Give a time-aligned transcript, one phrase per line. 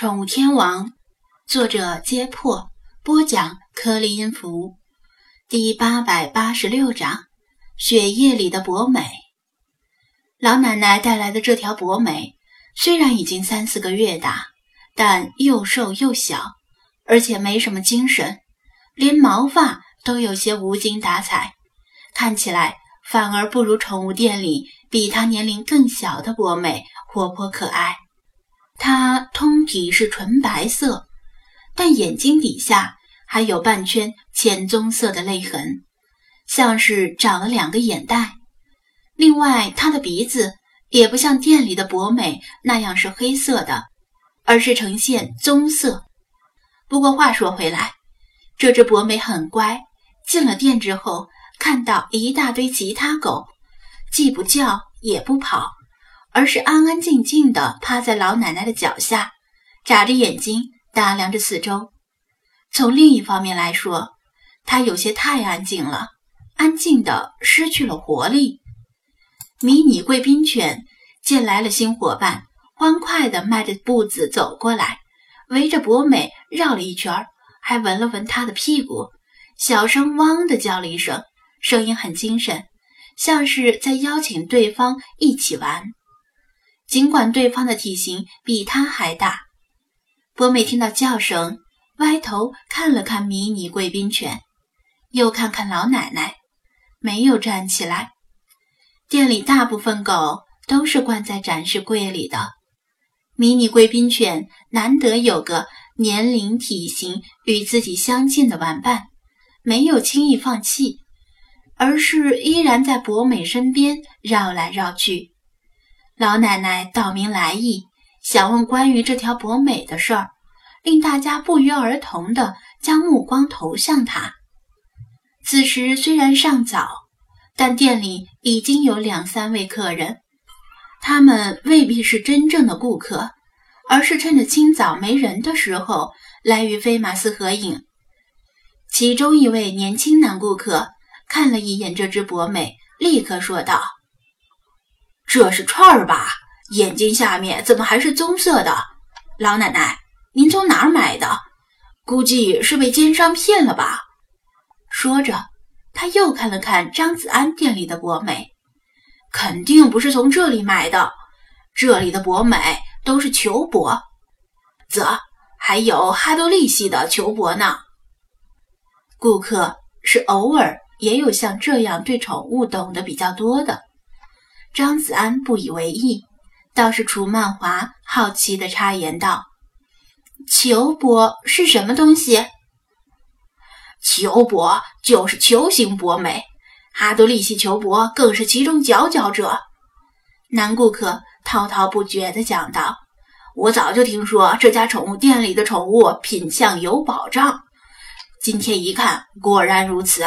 [0.00, 0.94] 宠物天王，
[1.46, 2.70] 作者：揭破，
[3.04, 4.78] 播讲：颗粒音符，
[5.46, 7.24] 第八百八十六章：
[7.76, 9.10] 血液里的博美。
[10.38, 12.38] 老奶奶带来的这条博美，
[12.74, 14.46] 虽然已经三四个月大，
[14.94, 16.52] 但又瘦又小，
[17.04, 18.38] 而且没什么精神，
[18.94, 21.52] 连毛发都有些无精打采，
[22.14, 27.98] 看起来反而不如宠物店里比它年龄更小的博美活泼可爱。
[28.82, 31.06] 它通体是纯白色，
[31.76, 32.96] 但眼睛底下
[33.26, 35.84] 还有半圈浅棕色的泪痕，
[36.48, 38.32] 像是长了两个眼袋。
[39.14, 40.54] 另外，它的鼻子
[40.88, 43.84] 也不像店里的博美那样是黑色的，
[44.44, 46.04] 而是呈现棕色。
[46.88, 47.92] 不过话说回来，
[48.56, 49.78] 这只博美很乖，
[50.26, 53.44] 进了店之后，看到一大堆其他狗，
[54.10, 55.70] 既不叫也不跑。
[56.32, 59.32] 而是安安静静地趴在老奶奶的脚下，
[59.84, 61.92] 眨着眼睛打量着四周。
[62.72, 64.10] 从另一方面来说，
[64.64, 66.08] 它有些太安静了，
[66.56, 68.60] 安静的失去了活力。
[69.60, 70.84] 迷你贵宾犬
[71.22, 72.44] 见来了新伙伴，
[72.76, 74.98] 欢快地迈着步子走过来，
[75.48, 77.26] 围着博美绕了一圈，
[77.60, 79.08] 还闻了闻它的屁股，
[79.58, 81.22] 小声汪的叫了一声，
[81.60, 82.64] 声音很精神，
[83.16, 85.84] 像是在邀请对方一起玩。
[86.90, 89.42] 尽管对方的体型比他还大，
[90.34, 91.58] 博美听到叫声，
[91.98, 94.40] 歪头看了看迷你贵宾犬，
[95.10, 96.34] 又看看老奶奶，
[96.98, 98.10] 没有站起来。
[99.08, 102.50] 店里大部分狗都是关在展示柜里的，
[103.36, 109.04] 迷你贵宾犬难得有个年龄、体型与自己相近的玩伴，
[109.62, 110.98] 没有轻易放弃，
[111.76, 115.29] 而是依然在博美身边绕来绕去。
[116.20, 117.84] 老奶奶道明来意，
[118.22, 120.28] 想问关于这条博美的事儿，
[120.82, 124.34] 令大家不约而同地将目光投向她。
[125.46, 126.90] 此时虽然尚早，
[127.56, 130.18] 但店里已经有两三位客人，
[131.00, 133.30] 他们未必是真正的顾客，
[133.88, 136.10] 而是趁着清早没人的时候
[136.44, 137.80] 来与菲马斯合影。
[138.92, 140.90] 其中一位年轻男顾客
[141.30, 143.80] 看了一眼这只博美，立刻说道。
[145.30, 146.32] 这是串儿吧？
[146.72, 148.76] 眼睛下面怎么还是棕色的？
[149.38, 149.96] 老奶奶，
[150.32, 151.38] 您从哪儿买的？
[152.04, 154.00] 估计是被奸商骗了吧？
[154.90, 155.44] 说着，
[155.92, 158.48] 他又看了看张子安店里的博美，
[159.30, 161.12] 肯定不是从这里买的。
[161.74, 164.02] 这里的博美都是球博，
[164.88, 165.20] 啧，
[165.60, 167.78] 还有哈多利系的球博呢。
[169.16, 173.80] 顾客是偶尔也有像这样对宠物懂得比较多的。
[174.72, 176.22] 张子安不以为意，
[176.74, 179.44] 倒是楚曼华好奇地插言道
[180.50, 182.46] ：“球博是什么东西
[184.00, 186.44] ？”“球博就是球形博美，
[186.94, 189.58] 哈多利西球博更是其中佼佼者。”
[190.52, 192.96] 男顾客滔滔不绝地讲道
[193.56, 197.60] ：“我早就听说这家宠物店里的宠物品相有保障，
[198.40, 200.24] 今天一看，果然如此。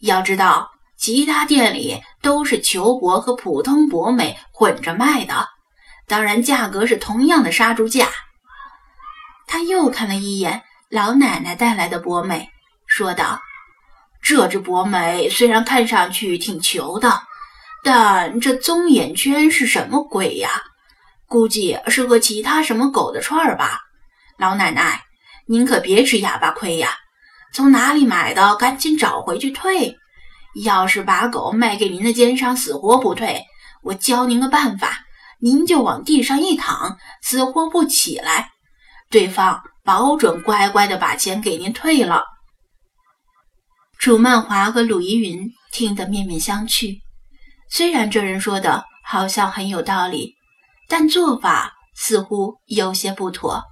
[0.00, 0.68] 要知道。”
[0.98, 5.48] 其他店里都是球博和普通博美混着卖的，
[6.06, 8.08] 当然价格是同样的杀猪价。
[9.46, 12.50] 他又看了一眼老奶奶带来的博美，
[12.86, 13.40] 说道
[14.20, 17.22] ：“这只博美虽然看上去挺球的，
[17.82, 20.50] 但这棕眼圈是什么鬼呀？
[21.26, 23.80] 估计是和其他什么狗的串儿吧。
[24.38, 25.02] 老奶奶，
[25.46, 26.90] 您可别吃哑巴亏呀！
[27.52, 29.98] 从哪里买的，赶紧找回去退。”
[30.62, 33.44] 要是把狗卖给您的奸商，死活不退，
[33.82, 35.00] 我教您个办法，
[35.40, 38.50] 您就往地上一躺，死活不起来，
[39.10, 42.24] 对方保准乖乖的把钱给您退了。
[43.98, 46.98] 楚曼华和鲁依云听得面面相觑，
[47.70, 50.34] 虽然这人说的好像很有道理，
[50.88, 53.62] 但做法似乎有些不妥。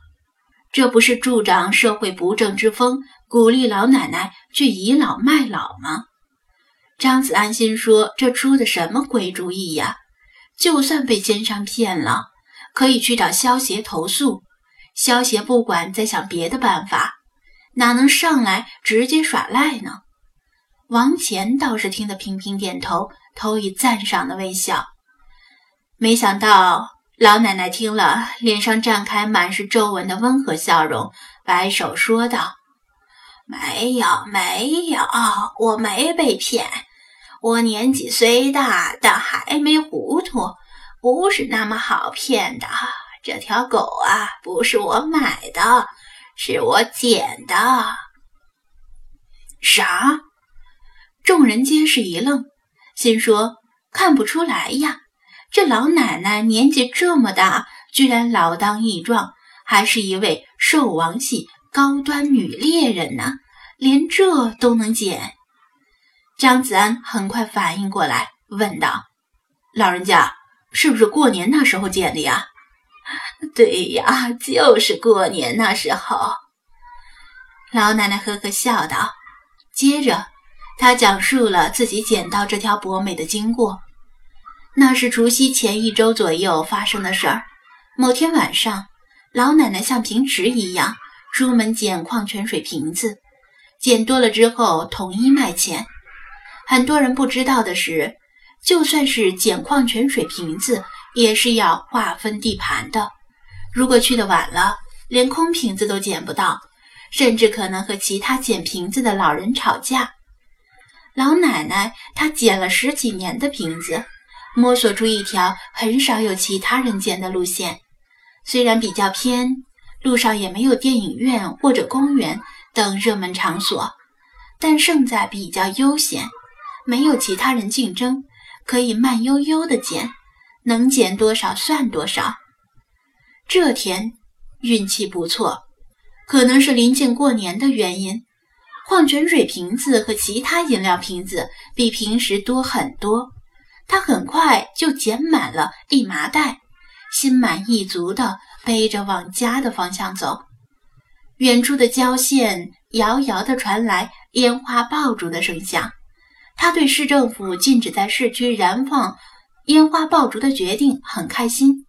[0.72, 6.04] 这不是助长社会不正之风，鼓励老奶奶去倚老卖老吗？
[6.98, 9.96] 张子安心说：“这出的什么鬼主意呀？
[10.58, 12.24] 就算被奸商骗了，
[12.72, 14.42] 可以去找萧协投诉。
[14.94, 17.16] 萧协不管，再想别的办法，
[17.74, 19.98] 哪能上来直接耍赖呢？”
[20.88, 24.86] 王乾倒是听得频频点头，投以赞赏的微笑。
[25.98, 26.88] 没想到
[27.18, 31.10] 老奶奶听了，脸上绽开满是皱纹的温和笑容，
[31.44, 32.54] 摆手说道
[33.46, 35.00] ：“没有，没有，
[35.58, 36.66] 我没被骗。”
[37.42, 40.54] 我年纪虽大，但还没糊涂，
[41.00, 42.66] 不是那么好骗的。
[43.22, 45.86] 这条狗啊，不是我买的，
[46.34, 47.94] 是我捡的。
[49.60, 50.18] 啥？
[51.22, 52.44] 众人皆是一愣，
[52.96, 53.56] 心说
[53.92, 54.98] 看不出来呀，
[55.52, 59.34] 这老奶奶年纪这么大，居然老当益壮，
[59.64, 61.46] 还是一位兽王系
[61.76, 63.34] 高端女猎人呢，
[63.76, 65.34] 连这都能捡。
[66.38, 69.04] 张子安很快反应过来，问道
[69.76, 70.32] ：“老人家，
[70.72, 72.46] 是不是过年那时候捡的呀
[73.54, 76.32] ？”“对呀，就是过年那时候。”
[77.72, 79.12] 老奶奶呵呵笑道。
[79.74, 80.28] 接着，
[80.78, 83.78] 她讲述了自己捡到这条博美的经过。
[84.76, 87.42] 那是除夕前一周左右发生的事儿。
[87.98, 88.86] 某天晚上，
[89.34, 90.96] 老奶奶像平时一样
[91.36, 93.18] 出门捡矿泉水瓶子，
[93.78, 95.84] 捡多了之后统一卖钱。
[96.66, 98.16] 很多人不知道的是，
[98.64, 100.82] 就算是捡矿泉水瓶子，
[101.14, 103.10] 也是要划分地盘的。
[103.74, 104.76] 如果去的晚了，
[105.08, 106.58] 连空瓶子都捡不到，
[107.10, 110.14] 甚至可能和其他捡瓶子的老人吵架。
[111.12, 114.02] 老奶奶她捡了十几年的瓶子，
[114.54, 117.80] 摸索出一条很少有其他人捡的路线。
[118.46, 119.54] 虽然比较偏，
[120.06, 122.40] 路上也没有电影院或者公园
[122.72, 123.90] 等热门场所，
[124.60, 126.28] 但胜在比较悠闲。
[126.86, 128.22] 没有其他人竞争，
[128.64, 130.08] 可以慢悠悠的捡，
[130.62, 132.36] 能捡多少算多少。
[133.48, 134.12] 这天
[134.60, 135.64] 运气不错，
[136.28, 138.22] 可能是临近过年的原因，
[138.86, 143.26] 矿泉水瓶子和其他饮料瓶子比平时多很多。
[143.88, 146.58] 他很快就捡满了一麻袋，
[147.12, 150.40] 心满意足的背着往家的方向走。
[151.36, 155.92] 远处的郊县遥遥的传来烟花爆竹的声响。
[156.56, 159.16] 他对市政府禁止在市区燃放
[159.66, 161.84] 烟花爆竹的决定很开心，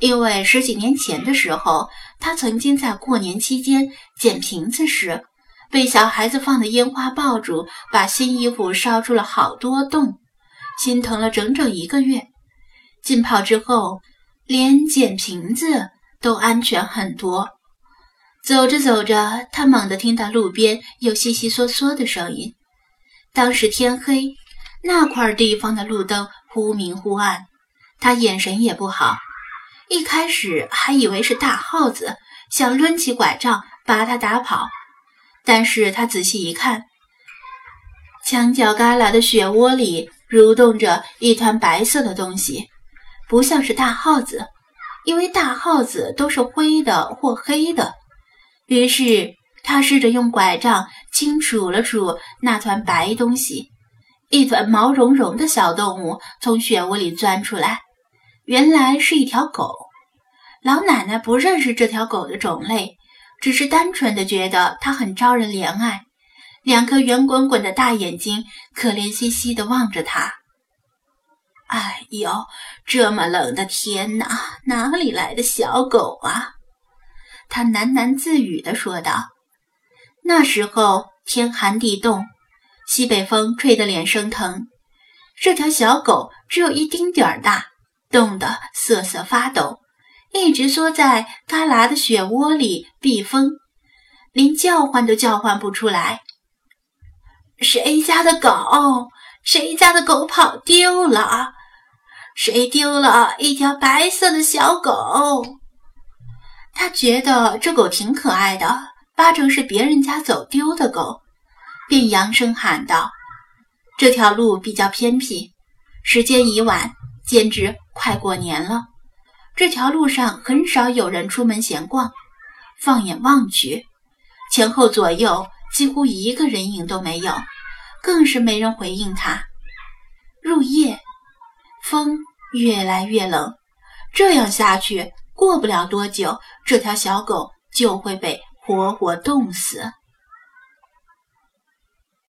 [0.00, 1.88] 因为十几年前的时候，
[2.18, 3.88] 他曾经在过年期间
[4.18, 5.22] 捡瓶子时，
[5.70, 10.18] 被小孩子放的烟花爆竹把新衣服烧出了好多洞，
[10.82, 12.26] 心疼了整整一个月。
[13.04, 14.00] 浸泡之后，
[14.44, 15.88] 连捡瓶子
[16.20, 17.48] 都安全很多。
[18.44, 22.54] 走着走着，他猛地听到路边有悉悉嗦嗦的声音。
[23.32, 24.34] 当时天黑，
[24.82, 27.46] 那块地方的路灯忽明忽暗，
[27.98, 29.16] 他眼神也不好。
[29.88, 32.16] 一开始还以为是大耗子
[32.50, 34.68] 想抡起拐杖把他打跑，
[35.44, 36.84] 但是他仔细一看，
[38.26, 42.68] 墙角旮旯的雪窝里蠕动着一团白色的东西，
[43.28, 44.46] 不像是大耗子，
[45.10, 47.94] 因为大耗子都是灰的或黑的。
[48.66, 49.34] 于是。
[49.62, 53.68] 他试着用拐杖轻杵了杵那团白东西，
[54.30, 57.80] 一团毛茸茸的小动物从雪窝里钻出来，
[58.46, 59.74] 原来是一条狗。
[60.62, 62.96] 老奶奶不认识这条狗的种类，
[63.42, 66.04] 只是单纯的觉得它很招人怜爱，
[66.64, 70.32] 两颗圆滚滚的大眼睛可怜兮兮地望着他。
[71.70, 72.30] 哎呦，
[72.84, 76.54] 这么冷的天哪，哪里来的小狗啊？
[77.48, 79.28] 他喃喃自语地说道。
[80.24, 82.26] 那时候天寒地冻，
[82.88, 84.66] 西北风吹得脸生疼。
[85.40, 87.66] 这条小狗只有一丁点儿大，
[88.10, 89.78] 冻得瑟瑟发抖，
[90.32, 93.48] 一直缩在旮旯的雪窝里避风，
[94.32, 96.22] 连叫唤都叫唤不出来。
[97.60, 99.08] 谁家的狗？
[99.42, 101.54] 谁家的狗跑丢了？
[102.42, 105.44] 谁丢了一条白色的小狗？
[106.72, 108.80] 他觉得这狗挺可爱的。
[109.14, 111.20] 八成是别人家走丢的狗，
[111.86, 113.10] 便扬声喊道
[114.00, 115.50] ：“这条路比较偏僻，
[116.02, 116.90] 时间已晚，
[117.26, 118.84] 简直快过年了。
[119.54, 122.10] 这条路上很少有人出门闲逛。
[122.80, 123.84] 放眼望去，
[124.50, 127.34] 前后左右几乎一个人影都没有，
[128.02, 129.44] 更是没人回应他。
[130.42, 130.98] 入夜，
[131.84, 132.18] 风
[132.52, 133.54] 越来越冷，
[134.12, 139.90] 这样下去，过不了多久，这条小狗就会被……”活活冻死。